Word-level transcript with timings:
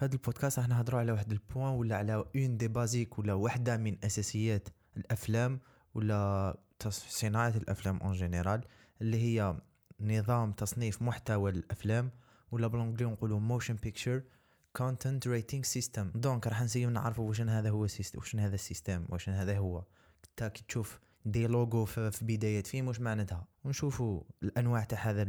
هذا 0.00 0.12
البودكاست 0.12 0.58
راح 0.58 0.68
نهضروا 0.68 1.00
على 1.00 1.12
واحد 1.12 1.32
ال 1.32 1.39
point 1.39 1.72
ولا 1.72 1.96
على 1.96 2.24
un 2.36 2.56
des 2.56 2.68
basiques 2.68 3.18
ولا 3.18 3.34
واحدة 3.34 3.76
من 3.76 4.04
أساسيات 4.04 4.68
الأفلام 4.96 5.60
ولا 5.94 6.56
صناعة 6.88 7.48
الأفلام 7.56 7.96
en 7.96 8.12
général 8.12 8.64
اللي 9.00 9.16
هي 9.16 9.56
نظام 10.00 10.52
تصنيف 10.52 11.02
محتوى 11.02 11.50
الأفلام 11.50 12.10
ولا 12.52 12.66
بال 12.66 12.76
anglais 12.76 13.10
نقولوا 13.10 13.40
motion 13.40 13.74
picture 13.74 14.22
content 14.72 15.28
rating 15.28 15.62
system 15.62 16.10
donc 16.14 16.46
راح 16.46 16.62
نسيو 16.62 16.90
نعرفوا 16.90 17.28
واش 17.28 17.40
هذا 17.40 17.70
هو 17.70 17.86
système 17.86 18.18
واش 18.18 18.36
هذا 18.36 18.54
ال 18.54 18.61
système 18.61 19.06
واش 19.08 19.28
هذا 19.28 19.58
هو. 19.58 19.84
تا 20.36 20.48
كي 20.48 20.64
تشوف 20.68 21.00
des 21.24 21.46
logos 21.46 21.84
في, 21.84 22.10
بداية 22.22 22.62
فيلم 22.62 22.88
واش 22.88 23.00
معناتها. 23.00 23.46
ونشوفوا 23.64 24.22
الأنواع 24.42 24.84
تاع 24.84 24.98
هذا 24.98 25.22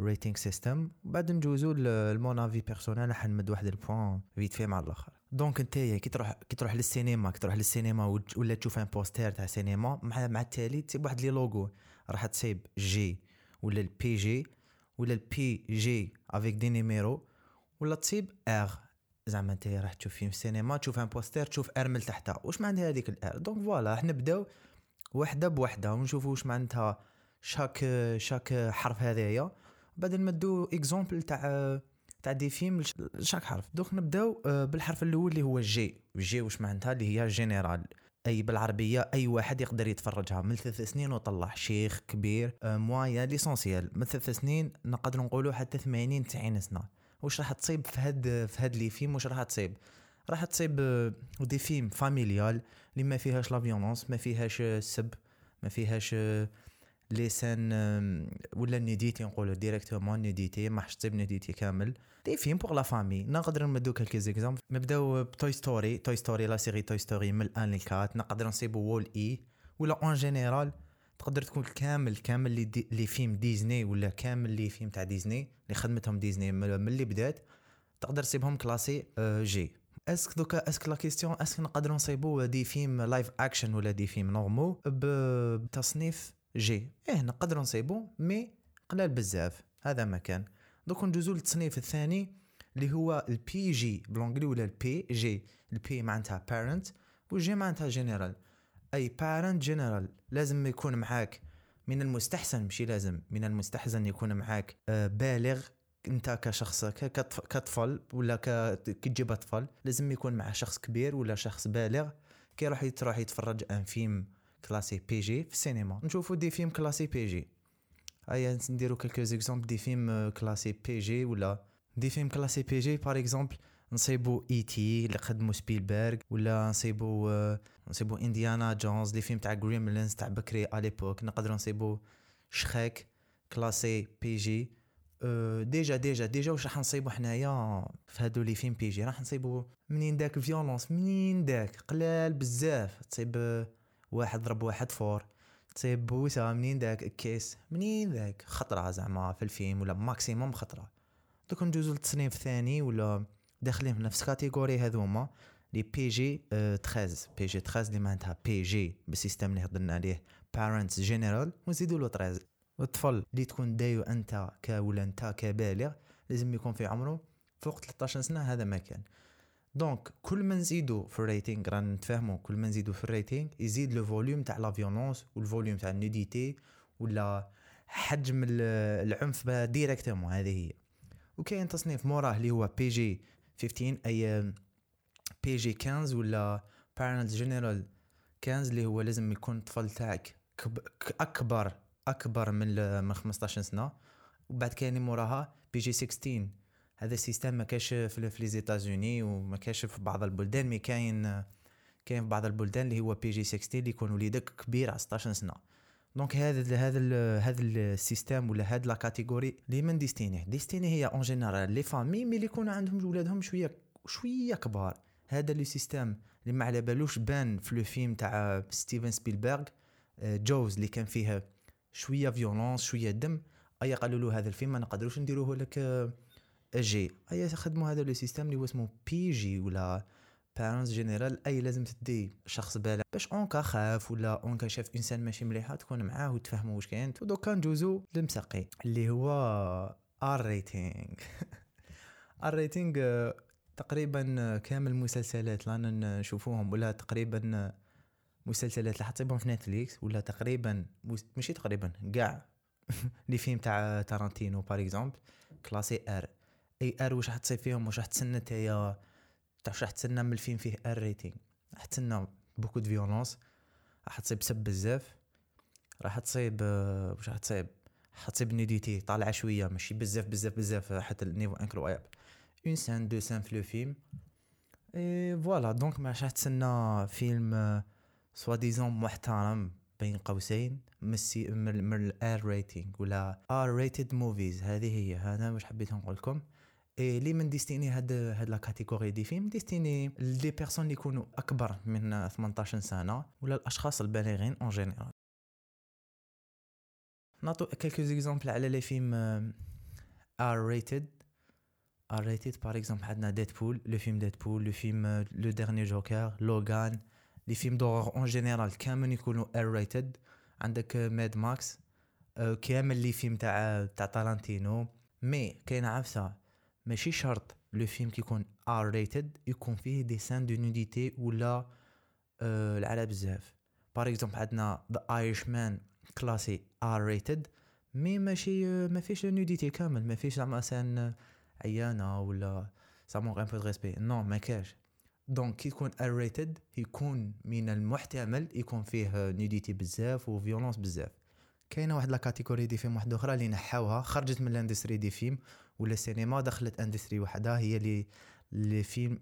ال 0.00 0.05
rating 0.05 0.36
system 0.36 0.90
بعد 1.04 1.32
نجوزو 1.32 1.72
ل 1.78 1.93
mon 1.93 2.38
avis 2.38 2.60
personnel 2.60 3.08
راح 3.08 3.26
نمد 3.26 3.50
واحد 3.50 3.66
ال 3.66 3.75
point 3.75 4.20
vite 4.34 4.52
fait 4.52 4.66
مع 4.66 4.80
الآخر. 4.80 5.12
donc 5.32 5.60
انت 5.60 5.78
كي 5.78 6.10
تروح 6.10 6.32
كي 6.48 6.56
تروح 6.56 6.74
للسينما 6.74 7.30
كي 7.30 7.38
تروح 7.38 7.54
للسينما 7.54 8.20
ولا 8.36 8.54
تشوف 8.54 8.78
un 8.78 8.84
poster 8.84 9.30
تاع 9.30 9.46
سينما 9.46 9.98
مع 10.02 10.26
مع 10.26 10.40
التالي 10.40 10.82
تسيب 10.82 11.04
واحد 11.04 11.20
les 11.20 11.30
logos 11.30 11.70
راح 12.10 12.26
تسيب 12.26 12.66
G 12.78 13.20
ولا 13.62 13.80
ال 13.80 14.14
PG 14.16 14.46
ولا 14.98 15.12
ال 15.14 15.64
PG 15.70 16.12
avec 16.30 16.54
des 16.54 16.68
numéros 16.68 17.26
ولا 17.80 17.94
تصيب 17.94 18.32
R 18.48 18.70
زعما 19.26 19.52
انت 19.52 19.66
راح 19.66 19.92
تشوف 19.92 20.14
فيلم 20.14 20.30
السينما 20.30 20.76
تشوف 20.76 20.98
un 20.98 21.04
poster 21.04 21.46
تشوف 21.46 21.70
R 21.76 21.88
من 21.88 22.00
تحتها. 22.00 22.40
واش 22.44 22.60
معناتها 22.60 22.88
هذيك 22.88 23.08
ال 23.08 23.23
R 23.23 23.38
donc 23.38 23.64
voilà 23.64 23.90
راح 23.90 24.04
نبداو 24.04 24.46
وحدة 25.14 25.48
بوحدة 25.48 25.94
ونشوفوا 25.94 26.30
واش 26.30 26.46
معناتها 26.46 26.98
chaque 27.40 27.86
chaque 28.16 28.70
حرف 28.70 29.02
هذايا. 29.02 29.50
بعد 29.96 30.14
نمدو 30.14 30.64
exemple 30.64 31.22
تاع 31.22 31.80
تاع 32.22 32.32
des 32.32 32.50
films 32.50 32.82
chaque 33.20 33.44
حرف. 33.44 33.64
دوك 33.74 33.94
نبداو 33.94 34.42
آه، 34.46 34.64
بالحرف 34.64 35.02
الأول 35.02 35.30
اللي 35.30 35.42
هو 35.42 35.60
G 35.60 36.00
G 36.16 36.40
واش 36.40 36.60
معناتها؟ 36.60 36.92
اللي 36.92 37.20
هي 37.20 37.28
général 37.28 37.84
أي 38.26 38.42
بالعربية 38.42 39.10
أي 39.14 39.26
واحد 39.26 39.60
يقدر 39.60 39.88
يتفرجها. 39.88 40.42
من 40.42 40.56
ثلاث 40.56 40.80
سنين 40.80 41.12
وطلع. 41.12 41.52
شيخ 41.54 42.00
كبير 42.08 42.56
آه، 42.62 42.76
voilà 42.76 43.26
l'essentiel 43.26 43.90
من 43.94 44.04
ثلاث 44.04 44.30
سنين 44.30 44.72
نقدر 44.84 45.20
نقولوا 45.20 45.52
حتى 45.52 45.78
80 45.78 46.24
90 46.24 46.60
سنة. 46.60 46.80
واش 47.22 47.40
راح 47.40 47.52
تصيب 47.52 47.86
في 47.86 48.00
هاد 48.00 48.46
في 48.48 48.62
هاد 48.62 48.76
les 48.76 48.90
films 48.90 49.14
واش 49.14 49.26
راح 49.26 49.42
تصيب؟ 49.42 49.76
راح 50.30 50.44
تصيب 50.44 50.76
des 51.40 51.58
films 51.58 51.88
familiales 51.88 52.62
اللي 52.92 53.04
ما 53.04 53.16
فيهاش 53.16 53.52
la 53.52 53.60
violence 53.60 54.10
ما 54.10 54.16
فيهاش 54.16 54.60
السب 54.60 55.14
ما 55.62 55.68
فيهاش 55.68 56.14
les 57.10 57.28
scènes 57.28 57.72
ولا 58.56 58.78
nudité 58.78 59.24
نقولوا 59.24 59.54
directement 59.54 60.20
nudité 60.20 60.68
ما 60.68 60.80
راحش 60.80 60.96
تصيب 60.96 61.14
nudité 61.14 61.52
كامل. 61.52 61.94
des 62.24 62.36
films 62.36 62.58
pour 62.58 62.72
la 62.72 62.82
famille 62.82 63.24
نقدر 63.24 63.66
نمدو 63.66 63.92
quelques 63.92 64.20
exemples 64.20 64.60
نبداو 64.70 65.24
ب 65.24 65.31
Toy 65.31 65.52
Story 65.52 65.98
Toy 65.98 66.16
Story 66.16 66.46
la 66.46 66.56
série 66.56 66.82
Toy 66.82 66.98
Story 66.98 67.32
من 67.32 67.46
ال 67.46 67.54
un 67.54 67.70
لل 67.70 67.80
quatre. 67.80 68.16
نقدر 68.16 68.48
نصيبو 68.48 68.78
WALL-E 68.78 69.40
ولا 69.78 70.00
en 70.02 70.14
général 70.14 70.72
تقدر 71.18 71.42
تكون 71.42 71.62
كامل 71.62 72.16
كامل 72.16 72.50
les, 72.50 72.64
des 72.64 72.88
les 72.92 73.06
films 73.06 73.36
Disney 73.36 73.84
ولا 73.84 74.08
كامل 74.08 74.50
les 74.50 74.68
films 74.68 74.90
تاع 74.90 75.02
ديزني 75.02 75.48
اللي 75.66 75.74
خدمتهم 75.74 76.18
ديزني 76.18 76.52
من 76.52 76.88
اللي 76.88 77.04
بدات. 77.04 77.40
تقدر 78.00 78.22
تسيبهم 78.22 78.56
classés 78.56 79.04
G 79.20 79.72
est-ce 80.08 80.27
que 80.27 80.36
دوكا 80.38 80.68
est-ce 80.68 80.81
que 80.81 80.88
la 80.88 80.94
question 80.96 81.19
est-ce 81.19 81.36
que 81.40 81.60
نقدروا 81.60 81.96
نصيبوا 81.96 82.46
des 82.46 82.64
films 82.64 83.02
live 83.02 83.30
action 83.40 83.74
ولا 83.74 83.90
des 83.90 84.06
films 84.06 84.30
normaux 84.30 84.80
بتصنيف 84.86 86.34
G 86.56 86.92
إيه 87.08 87.22
نقدروا 87.22 87.62
نصيبوا 87.62 88.06
mais 88.18 88.54
قلال 88.88 89.08
بزاف 89.08 89.62
هذا 89.82 90.04
ما 90.04 90.18
كان 90.18 90.44
دوك 90.86 91.04
ندوزو 91.04 91.32
للتصنيف 91.32 91.78
الثاني 91.78 92.34
اللي 92.76 92.92
هو 92.92 93.26
ال 93.28 93.70
PG 93.70 94.02
بال 94.08 94.16
anglais 94.16 94.46
ولا 94.46 94.64
ال 94.64 94.78
PG 94.78 95.06
ال 95.10 95.44
P 95.72 96.02
معناتها 96.02 96.44
parent 96.50 96.88
وال 97.30 97.46
G 97.46 97.54
معناتها 97.54 97.88
جنرال 97.88 98.34
اي 98.94 99.08
parent 99.08 99.62
general 99.62 100.08
لازم 100.30 100.66
يكون 100.66 100.94
معاك 100.94 101.40
من 101.88 102.02
المستحسن 102.02 102.62
ماشي 102.62 102.84
لازم 102.84 103.20
من 103.30 103.44
المستحسن 103.44 104.06
يكون 104.06 104.32
معاك 104.32 104.76
بالغ 104.88 105.60
انت 106.08 106.38
كشخص 106.42 106.84
كطفل 106.84 108.00
ولا 108.12 108.36
كي 108.36 108.76
تجيب 108.76 109.32
أطفال 109.32 109.66
لازم 109.84 110.12
يكون 110.12 110.32
مع 110.32 110.52
شخص 110.52 110.78
كبير 110.78 111.16
ولا 111.16 111.34
شخص 111.34 111.68
بالغ 111.68 112.08
كي 112.56 112.64
يروح 112.64 112.82
يروح 112.82 113.18
يتفرج 113.18 113.64
un 113.70 113.84
film 113.84 114.26
classé 114.68 115.02
PG 115.08 115.44
في 115.44 115.52
السينما. 115.52 116.00
نشوفوا 116.04 116.36
des 116.36 116.50
films 116.50 116.70
classés 116.70 117.06
PG. 117.06 117.48
هيا 118.28 118.58
نديرو 118.70 118.96
quelques 118.96 119.22
exemples 119.22 119.66
des 119.66 119.78
films 119.78 120.30
classés 120.36 120.72
PG 120.72 121.24
ولا 121.24 121.64
des 121.96 122.10
films 122.10 122.28
classés 122.28 122.62
PG 122.62 122.96
par 122.96 123.18
exemple 123.18 123.56
نصيبو 123.92 124.44
E.T. 124.50 125.06
اللي 125.06 125.18
خدمو 125.18 125.52
Spielberg 125.52 126.18
ولا 126.30 126.68
نصيبو 126.68 127.30
نصيبو 127.88 128.16
Indiana 128.16 128.72
Jones 128.72 129.14
les 129.14 129.20
films 129.20 129.38
تاع 129.38 129.54
Gremlins 129.54 130.14
تاع 130.14 130.28
بكري 130.28 130.66
à 130.74 130.79
l'époque. 130.79 131.24
نقدروا 131.24 131.54
نصيبو 131.54 131.98
Shrek 132.50 133.06
classé 133.52 134.08
PG. 134.22 134.81
déjà 135.62 135.96
déjà 135.96 136.26
déjà 136.26 136.52
واش 136.52 136.64
راح 136.64 136.78
نصيبو 136.78 137.10
حنايا 137.10 137.84
في 138.06 138.24
هادو 138.24 138.42
les 138.42 138.54
films 138.54 138.74
PG؟ 138.74 139.04
راح 139.04 139.20
نصيبو 139.20 139.64
منين 139.88 140.16
داك؟ 140.16 140.38
violence 140.38 140.90
منين 140.90 141.44
داك؟ 141.44 141.76
قلال 141.88 142.32
بزاف. 142.32 143.00
تصيب 143.10 143.66
واحد 144.12 144.42
ضرب 144.42 144.62
واحد 144.62 144.92
fort. 144.92 145.26
تصيب 145.74 146.06
بوسه 146.06 146.52
منين 146.52 146.78
داك؟ 146.78 147.04
kiss 147.04 147.58
منين 147.70 148.10
داك؟ 148.10 148.44
خطرة 148.46 148.90
زعما 148.90 149.32
في 149.32 149.42
الفيلم 149.42 149.80
ولا 149.80 149.92
maximum 149.92 150.52
خطرة. 150.52 150.90
دوك 151.50 151.62
ندوزو 151.62 151.92
للتصنيف 151.92 152.34
الثاني 152.34 152.82
ولا 152.82 153.24
داخلين 153.62 153.94
في 153.94 154.02
نفس 154.02 154.24
catégorie 154.24 154.78
هذوما 154.78 155.28
les 155.72 155.82
PG 155.82 156.42
13 156.50 157.28
PG 157.38 157.60
13 157.60 157.88
اللي 157.88 158.00
معناتها 158.00 158.36
PG 158.44 158.62
بال 158.62 158.96
système 159.08 159.50
اللي 159.50 159.64
هضرنا 159.64 159.94
عليه 159.94 160.22
parents 160.54 161.00
general 161.00 161.52
ونزيدو 161.66 161.98
له 161.98 162.08
13 162.08 162.42
الطفل 162.82 163.24
اللي 163.32 163.44
تكون 163.44 163.76
دايو 163.76 164.02
أنت 164.02 164.50
ك 164.62 164.70
ولا 164.70 165.02
أنت 165.02 165.34
كبالغ 165.36 165.92
لازم 166.30 166.54
يكون 166.54 166.72
في 166.72 166.86
عمره 166.86 167.20
فوق 167.58 167.80
13 167.80 168.20
سنة 168.20 168.40
هذا 168.40 168.64
ما 168.64 168.78
كان. 168.78 169.02
donc 169.74 170.08
كل 170.22 170.42
ما 170.42 170.54
نزيدو 170.54 171.06
في 171.06 171.18
ال 171.18 171.25
rating 171.25 171.68
رانا 171.68 171.94
نتفاهمو 171.94 172.38
كل 172.38 172.56
ما 172.56 172.68
نزيدو 172.68 172.92
في 172.92 173.04
ال 173.04 173.10
rating 173.10 173.48
يزيد 173.60 173.92
le 173.92 174.04
volume 174.04 174.42
تاع 174.42 174.58
la 174.58 174.70
violence 174.70 175.26
وال 175.34 175.44
volume 175.44 175.76
تاع 175.76 175.90
ال 175.90 175.99
nudité 175.99 176.56
ولا 176.98 177.48
حجم 177.86 178.44
العنف 178.48 179.50
directement 179.50 180.32
هذه 180.32 180.56
هي. 180.56 180.72
وكاين 181.36 181.68
تصنيف 181.68 182.06
موراه 182.06 182.36
اللي 182.36 182.50
هو 182.50 182.70
PG 182.78 183.20
15 183.62 183.98
أي 184.06 184.52
PG 185.44 185.72
15 185.72 186.16
ولا 186.16 186.64
parent 186.98 187.30
general 187.30 187.86
15 188.44 188.70
اللي 188.70 188.86
هو 188.86 189.00
لازم 189.00 189.32
يكون 189.32 189.58
الطفل 189.58 189.90
تاعك 189.90 190.36
أكبر 191.20 191.72
أكبر 192.08 192.50
من 192.50 193.04
من 193.04 193.14
15 193.14 193.62
سنة. 193.62 193.92
وبعد 194.48 194.72
كاين 194.72 195.02
موراها 195.02 195.54
PG 195.72 195.92
16 195.92 196.48
هذا 196.96 197.14
ال 197.14 197.19
système 197.19 197.54
ما 197.54 197.64
كاش 197.64 197.88
في 197.88 198.30
les 198.40 198.46
États-Unis 198.46 199.22
وما 199.22 199.56
كاش 199.56 199.86
في 199.86 200.00
بعض 200.00 200.22
البلدان 200.22 200.66
mais 200.66 200.78
كاين 200.78 201.42
كاين 202.06 202.22
في 202.22 202.28
بعض 202.28 202.46
البلدان 202.46 202.86
اللي 202.86 203.00
هو 203.00 203.14
PG 203.14 203.44
16 203.44 203.78
اللي 203.78 203.90
يكون 203.90 204.10
وليدك 204.10 204.50
كبير 204.50 204.90
على 204.90 204.98
16 204.98 205.32
سنة. 205.32 205.54
donc 206.16 206.36
هذا 206.36 206.76
هذا 206.76 207.38
هذا 207.38 207.62
ال 207.62 207.73
système 207.73 208.50
ولا 208.50 208.64
هذا 208.64 208.86
la 208.86 208.94
catégorie 208.94 209.56
اللي 209.68 209.82
من 209.82 209.98
destinée. 209.98 210.44
destinée 210.48 210.88
هي 210.88 211.06
en 211.06 211.20
général 211.20 211.72
les 211.72 211.82
familles 211.82 212.24
mais 212.24 212.36
اللي 212.36 212.46
يكون 212.46 212.68
عندهم 212.68 213.04
ولادهم 213.04 213.42
شوية 213.42 213.76
شوية 214.06 214.54
كبار. 214.54 215.00
هذا 215.28 215.54
le 215.54 215.64
système 215.64 216.16
اللي 216.42 216.58
ما 216.58 216.64
على 216.64 216.80
بالوش 216.80 217.18
بان 217.18 217.58
في 217.58 217.74
le 217.74 217.84
film 217.84 218.14
تاع 218.14 218.64
Steven 218.70 219.10
Spielberg 219.10 219.64
Jaws 220.22 220.74
اللي 220.74 220.88
كان 220.88 221.04
فيه 221.04 221.51
شوية 221.92 222.30
violence 222.30 222.82
شوية 222.82 223.10
دم. 223.10 223.40
أيا 223.82 223.96
قالوا 223.96 224.18
له 224.18 224.38
هذا 224.38 224.48
الفيلم 224.48 224.72
ما 224.72 224.78
نقدروش 224.78 225.18
نديروه 225.18 225.56
لك؟ 225.56 225.78
G 226.76 227.10
أيا 227.32 227.48
خدموا 227.48 227.90
هذا 227.90 228.02
le 228.02 228.12
système 228.12 228.46
اللي 228.46 228.56
هو 228.56 228.64
اسمه 228.64 228.88
PG 229.10 229.58
ولا 229.58 230.06
parents 230.58 230.90
general 230.90 231.46
أي 231.46 231.60
لازم 231.60 231.84
تدي 231.84 232.34
شخص 232.46 232.78
بالغ 232.78 233.02
باش 233.12 233.28
en 233.28 233.42
cas 233.42 233.62
خاف 233.62 234.10
ولا 234.10 234.42
en 234.44 234.54
cas 234.54 234.68
شاف 234.68 234.96
une 234.96 235.06
scène 235.06 235.24
ماشي 235.24 235.44
مليحه 235.44 235.76
تكون 235.76 236.02
معاه 236.02 236.32
وتفهموا 236.32 236.76
واش 236.76 236.86
كاين. 236.86 237.12
ودوكا 237.22 237.54
ندوزو 237.54 238.02
للمسقي 238.14 238.66
اللي 238.84 239.10
هو 239.10 239.30
R 240.22 240.46
rating 240.46 241.14
R 242.44 242.54
rating 242.54 243.30
تقريبا 243.76 244.56
كامل 244.58 244.90
المسلسلات 244.90 245.68
رانا 245.68 246.20
نشوفوهم 246.20 246.72
ولا 246.72 246.92
تقريبا 246.92 247.72
مسلسلات 248.46 248.94
اللي 248.94 249.04
حتصيبهم 249.04 249.38
في 249.38 249.48
Netflix 249.48 249.98
ولا 250.02 250.20
تقريبا 250.20 250.84
ماشي 251.36 251.52
تقريبا 251.52 251.92
كاع 252.14 252.46
les 253.28 253.38
films 253.38 253.58
تاع 253.58 254.02
Tarantino 254.02 254.60
par 254.60 254.80
exemple 254.80 255.18
classés 255.70 256.00
R 256.08 256.28
أي 256.82 256.96
R 257.00 257.14
واش 257.14 257.30
راح 257.30 257.38
فيهم؟ 257.38 257.86
واش 257.86 257.98
راح 257.98 258.06
تسنى 258.06 258.40
تايا 258.40 258.96
تعرف 259.64 259.82
راح 259.82 259.90
تسنى 259.90 260.22
من 260.22 260.32
الفيلم 260.32 260.58
فيه 260.58 260.76
R 260.86 260.98
rating 260.98 261.34
راح 261.74 261.84
تسنى 261.84 262.26
beaucoup 262.58 262.80
de 262.80 262.88
violence 262.88 263.38
راح 264.08 264.20
تصيب 264.20 264.42
سب 264.42 264.56
بزاف. 264.56 265.16
راح 266.02 266.18
تصيب 266.18 266.62
واش 266.62 267.28
راح 267.28 267.38
تصيب؟ 267.38 267.66
راح 268.14 268.30
تصيب 268.30 268.52
nudité 268.52 269.00
طالعة 269.00 269.30
شوية 269.30 269.66
ماشي 269.66 269.94
بزاف 269.94 270.26
بزاف 270.26 270.56
بزاف 270.56 270.92
حتى 270.92 271.24
ال 271.24 271.28
niveau 271.28 271.54
incroyable 271.54 272.08
une 272.66 272.76
scène 272.76 273.08
deux 273.08 273.20
scènes 273.20 273.40
في 273.40 273.56
le 273.56 273.62
film 273.62 273.94
et 274.94 275.36
voilà 275.36 275.72
donc 275.72 276.00
ما 276.00 276.10
راح 276.10 276.30
تسنى 276.30 277.06
فيلم 277.08 277.82
soit 278.34 278.56
disant 278.56 278.90
محترم 278.90 279.70
بين 280.00 280.16
قوسين 280.16 280.80
mais 281.02 281.22
c'est 281.22 281.48
من 281.48 281.94
ال 281.94 282.44
R 282.44 282.51
rating 282.51 282.92
ولا 282.98 283.42
R 283.50 283.74
rated 283.74 284.14
movies. 284.14 284.62
هذه 284.62 284.96
هي. 284.96 285.16
هذا 285.16 285.50
واش 285.50 285.64
حبيت 285.64 285.92
نقول 285.92 286.14
لكم. 286.14 286.40
et 286.98 287.20
اللي 287.20 287.32
من 287.32 287.48
destinée 287.50 287.90
هاد 287.90 288.12
هاد 288.12 288.48
la 288.48 288.56
catégorie 288.56 289.10
des 289.10 289.24
films. 289.24 289.48
destinée 289.48 290.12
les 290.18 290.50
personnes 290.50 290.82
اللي 290.82 290.92
يكونوا 290.92 291.24
أكبر 291.34 291.80
من 291.84 292.28
18 292.28 292.80
سنة 292.80 293.24
ولا 293.40 293.54
الأشخاص 293.54 294.00
البالغين 294.00 294.56
en 294.62 294.68
général 294.68 295.10
نعطو 297.42 297.66
quelques 297.66 298.02
exemples 298.02 298.50
على 298.50 298.68
les 298.68 298.80
films 298.80 299.14
R 300.40 300.66
rated. 300.66 301.06
R 302.12 302.24
rated 302.24 302.56
par 302.64 302.76
exemple 302.76 303.04
عندنا 303.04 303.30
Deadpool 303.30 303.80
le 303.86 303.98
film 303.98 304.18
Deadpool 304.18 304.64
le 304.64 304.72
film 304.72 305.26
le 305.32 305.50
dernier 305.50 305.84
Joker 305.84 306.36
Logan 306.40 307.00
les 307.48 307.54
films 307.54 307.76
d'horreur 307.76 308.16
en 308.16 308.24
général 308.24 308.78
كامل 308.78 309.12
يكونوا 309.12 309.46
R 309.56 309.70
rated 309.70 310.16
عندك 310.60 310.96
Mad 310.96 311.36
Max 311.36 311.78
كامل 312.62 312.96
les 312.96 313.12
films 313.12 313.36
تاع 313.36 313.86
تاع 313.86 314.06
تارانتينو 314.06 314.86
mais 315.22 315.62
كاين 315.66 315.84
عفسة. 315.84 316.34
ماشي 316.86 317.12
شرط 317.12 317.56
le 317.72 317.86
film 317.86 318.10
كيكون 318.10 318.44
R 318.68 318.90
rated 318.90 319.38
يكون 319.46 319.74
فيه 319.74 320.02
des 320.02 320.18
scènes 320.18 320.46
de 320.46 320.54
nudité 320.54 321.12
ولا 321.18 321.66
العرا 322.42 323.04
بزاف. 323.04 323.54
par 323.96 324.08
exemple 324.08 324.36
عندنا 324.36 324.82
The 324.92 325.06
Irishman 325.10 325.80
classé 326.18 326.64
R 326.82 327.02
rated 327.04 327.46
mais 327.94 328.18
ماشي 328.18 328.88
ما 328.88 329.00
فيش 329.00 329.26
nudité 329.26 329.70
كامل. 329.70 330.06
ما 330.06 330.14
فيش 330.14 330.34
زعما 330.34 330.60
scène 330.60 331.14
عريانة 331.64 332.20
ولا 332.20 332.66
زعما 333.08 333.40
un 333.40 333.44
peu 333.44 333.56
de 333.56 333.62
respect 333.62 333.94
non 333.98 334.22
ما 334.22 334.38
كاش. 334.38 334.76
donc 335.28 335.56
كي 335.56 335.68
يكون 335.68 335.90
rated 336.00 336.58
يكون 336.76 337.34
من 337.44 337.68
المحتمل 337.68 338.48
يكون 338.54 338.82
فيه 338.82 339.10
nudité 339.14 339.72
بزاف 339.72 340.28
و 340.28 340.33
violence 340.33 340.76
بزاف 340.76 341.12
كاينة 341.70 341.96
واحد 341.96 342.08
la 342.08 342.16
catégorie 342.16 342.66
des 342.66 342.76
films 342.76 342.96
واحدة 342.96 343.16
أخرى 343.16 343.34
اللي 343.34 343.48
نحاوها 343.48 344.02
خرجت 344.02 344.40
من 344.40 344.48
ال 344.48 344.53
industrie 344.53 344.96
des 344.96 345.10
films 345.10 345.38
ولا 345.78 345.92
السينما 345.92 346.40
دخلت 346.40 346.80
industrie 346.80 347.20
وحدها 347.20 347.58
هي 347.58 347.78
les 347.78 348.06
les 348.52 348.82
films 348.82 349.18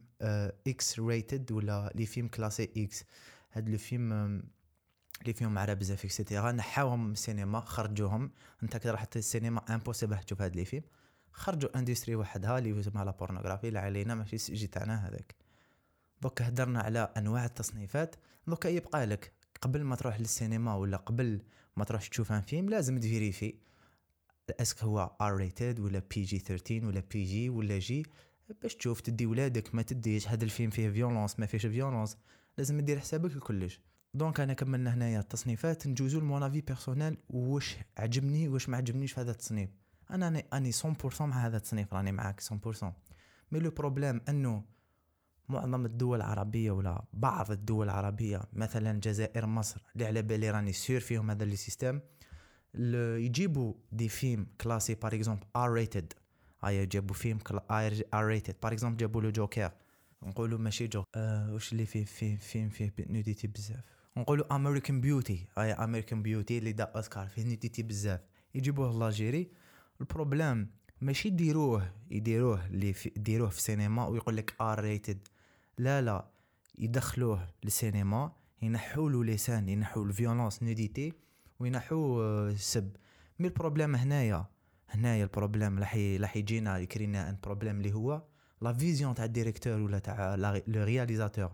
X 0.66 0.98
rated 0.98 1.52
ولا 1.52 1.92
les 1.94 2.06
films 2.06 2.28
classés 2.28 2.70
X 2.76 3.04
هاد 3.52 3.68
le 3.68 3.78
film 3.78 4.42
لي 5.26 5.32
فيهم 5.32 5.54
معرا 5.54 5.74
بزاف 5.74 6.04
et 6.04 6.16
cetera 6.16 6.52
نحاوهم 6.52 7.12
السينما 7.12 7.60
خرجوهم. 7.60 8.30
أنت 8.62 8.76
كي 8.76 8.90
رحت 8.90 9.16
السينما 9.16 9.74
impossible 9.74 10.18
تشوف 10.18 10.42
هاد 10.42 10.56
les 10.56 10.64
films 10.64 10.82
خرجوا 11.32 11.78
industrie 11.78 12.16
وحدها 12.16 12.58
اللي 12.58 12.70
يسمى 12.70 13.04
la 13.04 13.10
pornographie 13.10 13.68
اللي 13.68 13.78
علينا 13.78 14.14
ماشي 14.14 14.36
ال 14.36 14.41
sujet 14.41 14.66
تاعنا 14.66 15.08
هذاك. 15.08 15.34
دوك 16.22 16.42
هدرنا 16.42 16.80
على 16.80 17.12
أنواع 17.16 17.44
التصنيفات. 17.44 18.16
دوك 18.46 18.64
يبقى 18.64 19.06
لك 19.06 19.32
قبل 19.62 19.82
ما 19.82 19.96
تروح 19.96 20.20
للسينما 20.20 20.74
ولا 20.74 20.96
قبل 20.96 21.42
ما 21.76 21.84
تروح 21.84 22.06
تشوف 22.06 22.32
un 22.32 22.40
film 22.40 22.68
لازم 22.68 22.98
ت 22.98 23.04
vérifier. 23.04 23.54
est-ce 24.60 24.76
que 24.76 24.84
هو 24.84 25.10
R 25.20 25.36
rated 25.36 25.80
ولا 25.80 26.02
PG 26.14 26.38
13 26.38 26.86
ولا 26.86 27.02
PG 27.12 27.48
ولا 27.50 27.78
G 27.78 28.06
باش 28.62 28.74
تشوف 28.74 29.00
تدي 29.00 29.26
ولادك 29.26 29.74
ما 29.74 29.82
تديش 29.82 30.28
هذا 30.28 30.44
الفيلم 30.44 30.70
فيه 30.70 30.90
violence 30.90 31.40
ما 31.40 31.46
فيش 31.46 31.66
violence 31.66 32.16
لازم 32.58 32.80
دير 32.80 32.98
حسابك 32.98 33.36
لكلش 33.36 33.80
donc 34.14 34.40
أنا 34.40 34.52
كملنا 34.52 34.94
هنايا 34.94 35.20
التصنيفات 35.20 35.86
نجوزو 35.86 36.20
ل 36.20 36.26
mon 36.26 36.42
avis 36.42 36.60
personnel 36.60 37.16
واش 37.28 37.76
عجبني 37.98 38.48
واش 38.48 38.68
ما 38.68 38.76
عجبنيش 38.76 39.12
في 39.12 39.20
هذا 39.20 39.30
التصنيف. 39.30 39.70
أنا 40.10 40.42
أني 40.52 40.72
100% 40.72 41.20
مع 41.20 41.46
هذا 41.46 41.56
التصنيف 41.56 41.94
راني 41.94 42.12
معاك 42.12 42.40
100% 42.40 42.84
mais 43.52 43.58
le 43.60 43.70
problème 43.70 44.20
انه 44.28 44.64
معظم 45.50 45.84
الدول 45.84 46.16
العربية 46.18 46.70
ولا 46.70 47.04
بعض 47.12 47.50
الدول 47.50 47.86
العربية 47.86 48.40
مثلا 48.52 48.90
الجزائر 48.90 49.46
مصر 49.46 49.80
اللي 49.94 50.06
على 50.06 50.22
بالي 50.22 50.50
راني 50.50 50.72
sûr 50.72 51.00
فيهم 51.00 51.30
هذا 51.30 51.44
les 51.44 51.56
systèmes 51.56 52.00
يجيبوا 52.74 53.74
des 53.92 54.08
films 54.08 54.46
classés 54.60 54.94
par 54.94 55.14
exemple 55.14 55.46
R 55.56 55.72
rated 55.72 56.12
ايا 56.64 56.84
جابوا 56.84 57.14
فيلم 57.14 57.38
R 58.14 58.26
rated 58.26 58.54
par 58.62 58.72
exemple 58.72 58.96
جابوا 58.96 59.22
le 59.22 59.30
Joker. 59.30 59.72
نقولوا 60.22 60.58
ماشي 60.58 60.86
جو 60.86 61.04
آه 61.14 61.52
واش 61.52 61.72
اللي 61.72 61.86
فيه 61.86 62.04
فيه 62.04 62.36
فيلم 62.36 62.68
فيه 62.68 62.92
nudité 62.98 63.46
بزاف. 63.46 63.80
نقولوا 64.16 64.56
American 64.56 65.00
Beauty 65.00 65.46
et 65.58 65.72
American 65.72 66.22
Beauty 66.22 66.58
اللي 66.58 66.72
دا 66.72 66.84
أوسكار 66.84 67.26
فيه 67.26 67.44
nudité 67.44 67.82
بزاف. 67.82 68.20
يجيبوه 68.54 68.98
l'Algérie 68.98 69.50
ال 70.00 70.08
problème 70.08 70.70
ماشي 71.00 71.28
يديروه 71.28 71.92
يديروه 72.10 72.66
اللي 72.66 72.94
يديروه 73.16 73.48
في 73.48 73.58
السينما 73.58 74.06
ويقول 74.06 74.36
لك 74.36 74.54
R 74.60 74.80
rated 74.80 75.28
لا 75.80 76.02
لا 76.02 76.30
يدخلوه 76.78 77.48
للسينما 77.64 78.32
ينحوا 78.62 79.10
له 79.10 79.24
les 79.24 79.39
scènes 79.39 79.68
ينحوا 79.68 80.04
ال 80.04 80.11
violence 80.11 80.62
nudité 80.62 81.12
وينحوا 81.60 82.48
السب 82.48 82.96
mais 83.38 83.48
ال 83.48 83.54
problème 83.54 83.96
هنايا 83.96 84.44
هنايا 84.90 85.24
ال 85.24 85.30
problème 85.30 85.78
راح 85.78 85.98
راح 86.20 86.36
يجينا 86.36 86.78
ي 86.78 86.86
créer 86.86 87.23
نا 87.23 87.30
un 87.30 87.38
problème 87.42 87.76
اللي 87.76 87.92
هو 87.92 88.22
la 88.62 88.72
vision 88.72 89.14
تاع 89.14 89.24
ال 89.24 89.30
director 89.30 89.80
ولا 89.80 89.98
تاع 89.98 90.34
le 90.34 90.84
réalisateur. 90.84 91.52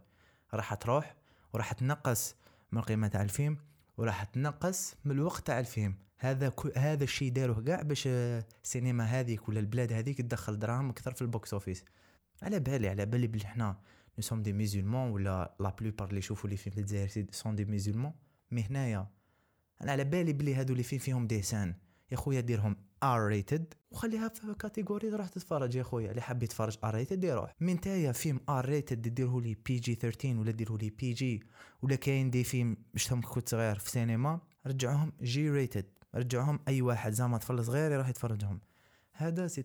راح 0.54 0.74
تروح 0.74 1.16
وراح 1.52 1.72
تنقص 1.72 2.34
من 2.72 2.78
القيمه 2.78 3.08
تاع 3.08 3.22
الفيلم 3.22 3.56
وراح 3.96 4.24
تنقص 4.24 4.94
من 5.04 5.12
الوقت 5.12 5.46
تاع 5.46 5.60
الفيلم. 5.60 5.94
هذا 6.18 6.52
هذا 6.76 7.04
الشيء 7.04 7.32
داروه 7.32 7.62
كاع 7.62 7.82
باش 7.82 8.06
السينما 8.06 9.04
هذيك 9.04 9.48
ولا 9.48 9.60
البلاد 9.60 9.92
هذيك 9.92 10.18
تدخل 10.18 10.58
دراهم 10.58 10.90
أكثر 10.90 11.12
في 11.12 11.22
ال 11.22 11.30
box 11.30 11.52
office. 11.52 11.84
على 12.42 12.60
بالي 12.60 12.88
على 12.88 13.06
بالي 13.06 13.26
بلي 13.26 13.46
حنا 13.46 13.76
nous 14.18 14.22
sommes 14.22 14.42
des 14.42 14.52
musulmans 14.52 15.10
ولا 15.10 15.56
la 15.60 15.76
plupart 15.80 16.08
اللي 16.08 16.18
يشوفوا 16.18 16.50
les 16.50 16.56
films 16.56 16.74
في 16.74 16.80
الجزائر 16.80 17.26
sont 17.30 17.54
des 17.54 17.64
musulmans 17.64 18.12
mais 18.50 18.62
هنايا 18.62 19.10
أنا 19.82 19.92
على 19.92 20.04
بالي 20.04 20.32
بلي 20.32 20.54
هادو 20.54 20.72
les 20.72 20.82
films 20.82 20.98
فيهم 20.98 21.26
des 21.26 21.42
scènes 21.42 21.74
يا 22.10 22.16
خويا 22.16 22.40
ديرهم 22.40 22.76
R 23.02 23.26
rated 23.26 23.74
وخليها 23.90 24.28
في 24.28 24.54
catégorie 24.54 25.08
راح 25.08 25.28
تتفرج 25.28 25.74
يا 25.74 25.82
خويا 25.82 26.10
اللي 26.10 26.20
حاب 26.20 26.42
يتفرج 26.42 26.78
R 26.84 26.94
rated 26.94 27.24
يروح 27.24 27.54
من 27.60 27.80
تايا 27.80 28.12
فيلم 28.12 28.40
R 28.48 28.64
rated 28.64 29.02
ديره 29.14 29.40
لي 29.40 29.54
PG 29.54 29.94
13 29.94 30.38
ولا 30.38 30.50
ديره 30.50 30.76
لي 30.76 30.90
PG 30.90 31.42
ولا 31.82 31.96
كاين 31.96 32.30
des 32.30 32.44
films 32.44 32.76
شفتهم 32.96 33.20
كنت 33.20 33.48
صغير 33.48 33.78
في 33.78 33.90
سينما 33.90 34.40
رجعوهم 34.66 35.12
G 35.22 35.50
rated 35.50 35.86
رجعوهم 36.14 36.60
اي 36.68 36.82
واحد 36.82 37.12
زعما 37.12 37.38
طفل 37.38 37.64
صغير 37.64 37.92
يروح 37.92 38.08
يتفرجهم 38.08 38.60
هذا 39.12 39.46
c'est 39.46 39.62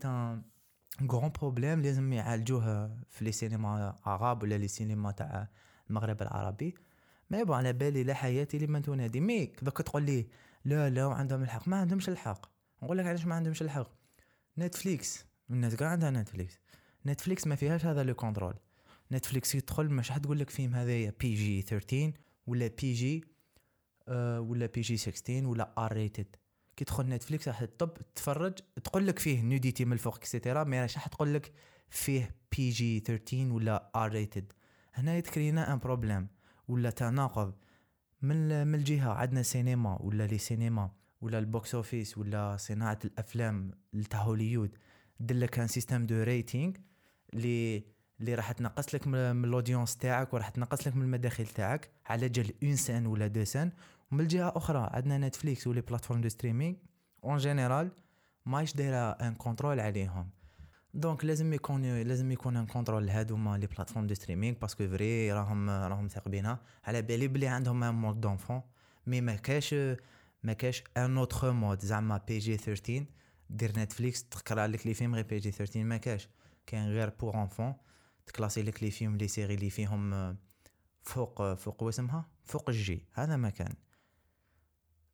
grand 1.12 1.32
problème 1.40 1.82
لازم 1.82 2.14
يعالجوه 2.14 2.98
في 3.10 3.26
les 3.26 3.32
cinémas 3.32 3.96
عرب 4.06 4.44
ولا 4.44 4.58
les 4.58 4.68
cinémas 4.68 5.12
تاع 5.12 5.48
المغرب 5.90 6.22
العربي. 6.22 6.76
ما 7.30 7.40
يبغى 7.40 7.58
على 7.58 7.74
بالي 7.74 8.04
لا 8.04 8.14
حياة 8.14 8.58
لمن 8.58 8.82
تنادي. 8.82 9.20
mais 9.20 9.64
دوك 9.64 9.82
تقول 9.82 10.04
لي 10.04 10.28
لا 10.66 10.90
لا 10.90 11.04
عندهم 11.04 11.44
الحق. 11.44 11.68
ما 11.68 11.78
عندهمش 11.78 12.10
الحق. 12.10 12.52
نقول 12.84 12.98
لك 12.98 13.06
علاش 13.06 13.26
ما 13.26 13.36
عندهمش 13.36 13.62
الحق؟ 13.62 14.02
Netflix 14.58 15.26
الناس 15.50 15.76
كاع 15.76 15.90
عندها 15.90 16.12
Netflix 16.12 16.60
Netflix 17.06 17.48
ما 17.48 17.56
فيهاش 17.56 17.86
هذا 17.86 18.04
le 18.04 18.14
contrôle 18.14 18.54
Netflix 19.12 19.56
يدخل 19.56 19.90
مش 19.90 20.08
تقول 20.08 20.40
لك 20.40 20.50
فيلم 20.50 20.76
هذايا 20.76 21.14
PG 21.20 21.62
13 21.62 22.14
ولا 22.48 22.68
PG 22.68 23.24
آه 24.08 24.42
ولا 24.42 24.66
PG 24.66 24.98
16 24.98 25.46
ولا 25.46 25.74
R 25.78 25.94
rated 25.94 26.36
كي 26.82 26.86
تدخل 26.86 27.10
Netflix 27.10 27.48
راح 27.48 27.64
تطب 27.66 27.94
تتفرج 27.94 28.54
تقول 28.84 29.08
لك 29.08 29.20
فيه 29.20 29.42
nudité 29.42 29.86
من 29.86 29.94
الفوق 29.94 30.16
et 30.16 30.28
cetera 30.28 30.64
mais 30.64 30.82
راح 30.82 31.08
تقول 31.08 31.34
لك 31.34 31.52
فيه 31.90 32.36
PG 32.58 33.00
13 33.00 33.54
ولا 33.54 33.92
R 33.96 34.12
rated 34.12 34.54
هنا 34.94 35.18
يت 35.18 35.32
créer 35.32 35.67
نا 35.67 35.74
un 35.74 35.80
problème 35.80 36.28
ولا 36.68 36.90
تناقض. 36.90 37.54
من 38.22 38.68
من 38.68 38.76
الجهة 38.76 39.12
عندنا 39.12 39.44
سينما 39.44 40.02
ولا 40.02 40.28
les 40.28 40.38
cinémas 40.38 40.92
ولا 41.22 41.40
ال 41.40 41.49
box 41.49 41.76
office 41.76 42.18
ولا 42.18 42.58
صناعة 42.58 43.00
الأفلام 43.06 43.72
تاع 44.10 44.22
هوليود 44.22 44.78
دير 45.20 45.38
لك 45.38 45.60
un 45.60 45.68
système 45.68 46.06
de 46.06 46.24
rating 46.24 46.74
اللي 47.34 47.84
اللي 48.20 48.36
راح 48.36 48.52
تنقص 48.52 48.96
لك 48.96 49.08
من 49.08 49.46
ال 49.46 49.52
audience 49.52 49.98
تاعك 49.98 50.34
وراح 50.34 50.50
تنقص 50.50 50.88
لك 50.88 50.96
من 50.96 51.02
المداخل 51.02 51.46
تاعك 51.46 51.92
على 52.06 52.30
جال 52.30 52.54
une 52.64 52.76
scène 52.76 53.06
ولا 53.06 53.28
deux 53.28 53.44
scènes 53.44 53.72
ومن 54.12 54.22
الجهة 54.22 54.54
أخرى 54.56 54.90
عندنا 54.94 55.18
Netflix 55.18 55.68
و 55.68 55.71
les 55.71 55.82
plateformes 55.82 56.22
de 56.22 56.30
streaming 56.30 56.76
en 57.24 57.38
général 57.38 57.92
مايش 58.46 58.74
دايرة 58.74 59.12
un 59.12 59.36
contrôle 59.36 59.80
عليهم. 59.80 60.30
donc 60.94 61.26
لازم 61.26 61.54
يكون 61.54 62.02
لازم 62.02 62.32
يكون 62.32 62.58
un 62.58 62.66
contrôle 62.66 63.10
هادوما 63.10 63.58
les 63.58 63.68
plateformes 63.68 64.08
de 64.08 64.14
streaming 64.14 64.58
parce 64.58 64.77
que 64.77 64.88
vrai 64.88 65.34
راهم 65.34 65.70
راهم 65.70 66.08
ثاقبينها. 66.08 66.60
على 66.84 67.02
بالي 67.02 67.28
بلي 67.28 67.48
عندهم 67.48 67.84
un 67.84 67.94
mode 67.94 68.22
d'enfant 68.22 68.62
mais 69.08 69.22
ما 69.22 69.36
كاش 69.36 69.76
ما 70.44 70.54
كاش 70.54 70.84
un 70.98 71.18
autre 71.18 71.52
mode 71.52 71.80
زعما 71.80 72.18
PG 72.28 72.58
13 72.58 73.06
دير 73.50 73.80
Netflix 73.80 74.24
تقرا 74.24 74.68
لك 74.68 74.88
les 74.88 74.94
films 74.94 75.16
غير 75.16 75.24
PG 75.24 75.52
13 75.52 75.84
ما 75.84 75.98
كاش. 75.98 76.30
كاين 76.66 76.90
غير 76.90 77.10
pour 77.10 77.42
enfants 77.42 77.74
ت 78.26 78.30
classer 78.30 78.62
لك 78.62 78.84
les 78.84 78.92
films 78.92 79.18
les 79.18 79.28
séries 79.28 79.54
اللي 79.54 79.70
فيهم 79.70 80.36
فوق 81.04 81.54
فوق 81.54 81.84
واسمها؟ 81.84 82.26
فوق 82.44 82.70
ال 82.70 82.82
G. 82.82 83.06
هذا 83.14 83.36
ما 83.36 83.50
كان. 83.50 83.74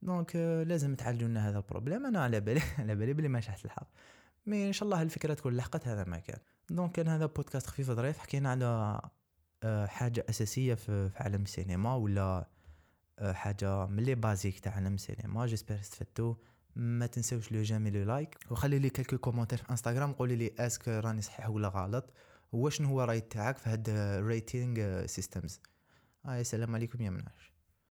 donc 0.02 0.36
لازم 0.68 0.96
تعالجوا 0.96 1.27
لنا 1.27 1.50
هذا 1.50 1.58
ال 1.58 1.62
problème. 1.62 2.06
أنا 2.06 2.24
على 2.24 2.39
بالي 2.39 2.62
على 2.80 2.96
بالي 2.96 3.13
بلي 3.13 3.27
ما 3.27 3.39
شحت 3.39 3.66
الحق 3.66 3.88
mais 4.46 4.68
إن 4.68 4.74
شاء 4.74 4.86
الله 4.86 5.01
الفكرة 5.01 5.34
تكون 5.34 5.54
لحقت 5.54 5.88
هذا 5.88 6.04
ما 6.04 6.20
كان. 6.20 6.39
donc 6.70 6.92
كان 6.92 7.08
هذا 7.08 7.25
بودكاست 7.25 7.68
خفيف 7.68 7.92
ظريف. 7.92 8.18
حكينا 8.18 8.51
على 8.51 9.01
آه، 9.63 9.86
حاجة 9.86 10.25
أساسية 10.30 10.74
في 10.74 11.10
عالم 11.16 11.42
السينما 11.42 11.96
ولا 11.96 12.48
آه، 13.20 13.34
حاجة 13.34 13.86
من 13.86 14.04
les 14.04 14.16
basiques 14.16 14.60
تاع 14.60 14.74
عالم 14.74 14.94
السينما. 14.94 15.46
j'espère 15.46 15.76
استفدتوا 15.75 16.36
ما 16.75 17.06
تنسوش 17.06 17.51
le 17.52 17.62
j'aime 17.62 17.90
le 17.90 18.04
like. 18.04 18.38
وخلي 18.51 18.80
لي 18.80 18.89
quelques 18.90 19.18
commentaires 19.18 19.58
في 19.58 19.70
انستغرام 19.72 20.13
قولي 20.13 20.36
لي 20.36 20.54
est-ce 20.60 20.78
que 20.78 20.88
راني 20.88 21.22
صحيح 21.22 21.50
ولا 21.50 21.68
غلط؟ 21.68 22.13
وشنو 22.51 22.88
هو 22.88 23.04
الراي 23.04 23.22
تاعك 23.22 23.58
في 23.58 23.70
هاد 23.70 23.89
rating 24.26 25.06
systems 25.06 25.62
هاي 26.25 26.42
السلام 26.42 26.75
عليكم 26.75 27.01
يا 27.01 27.10
مناش. 27.10 27.57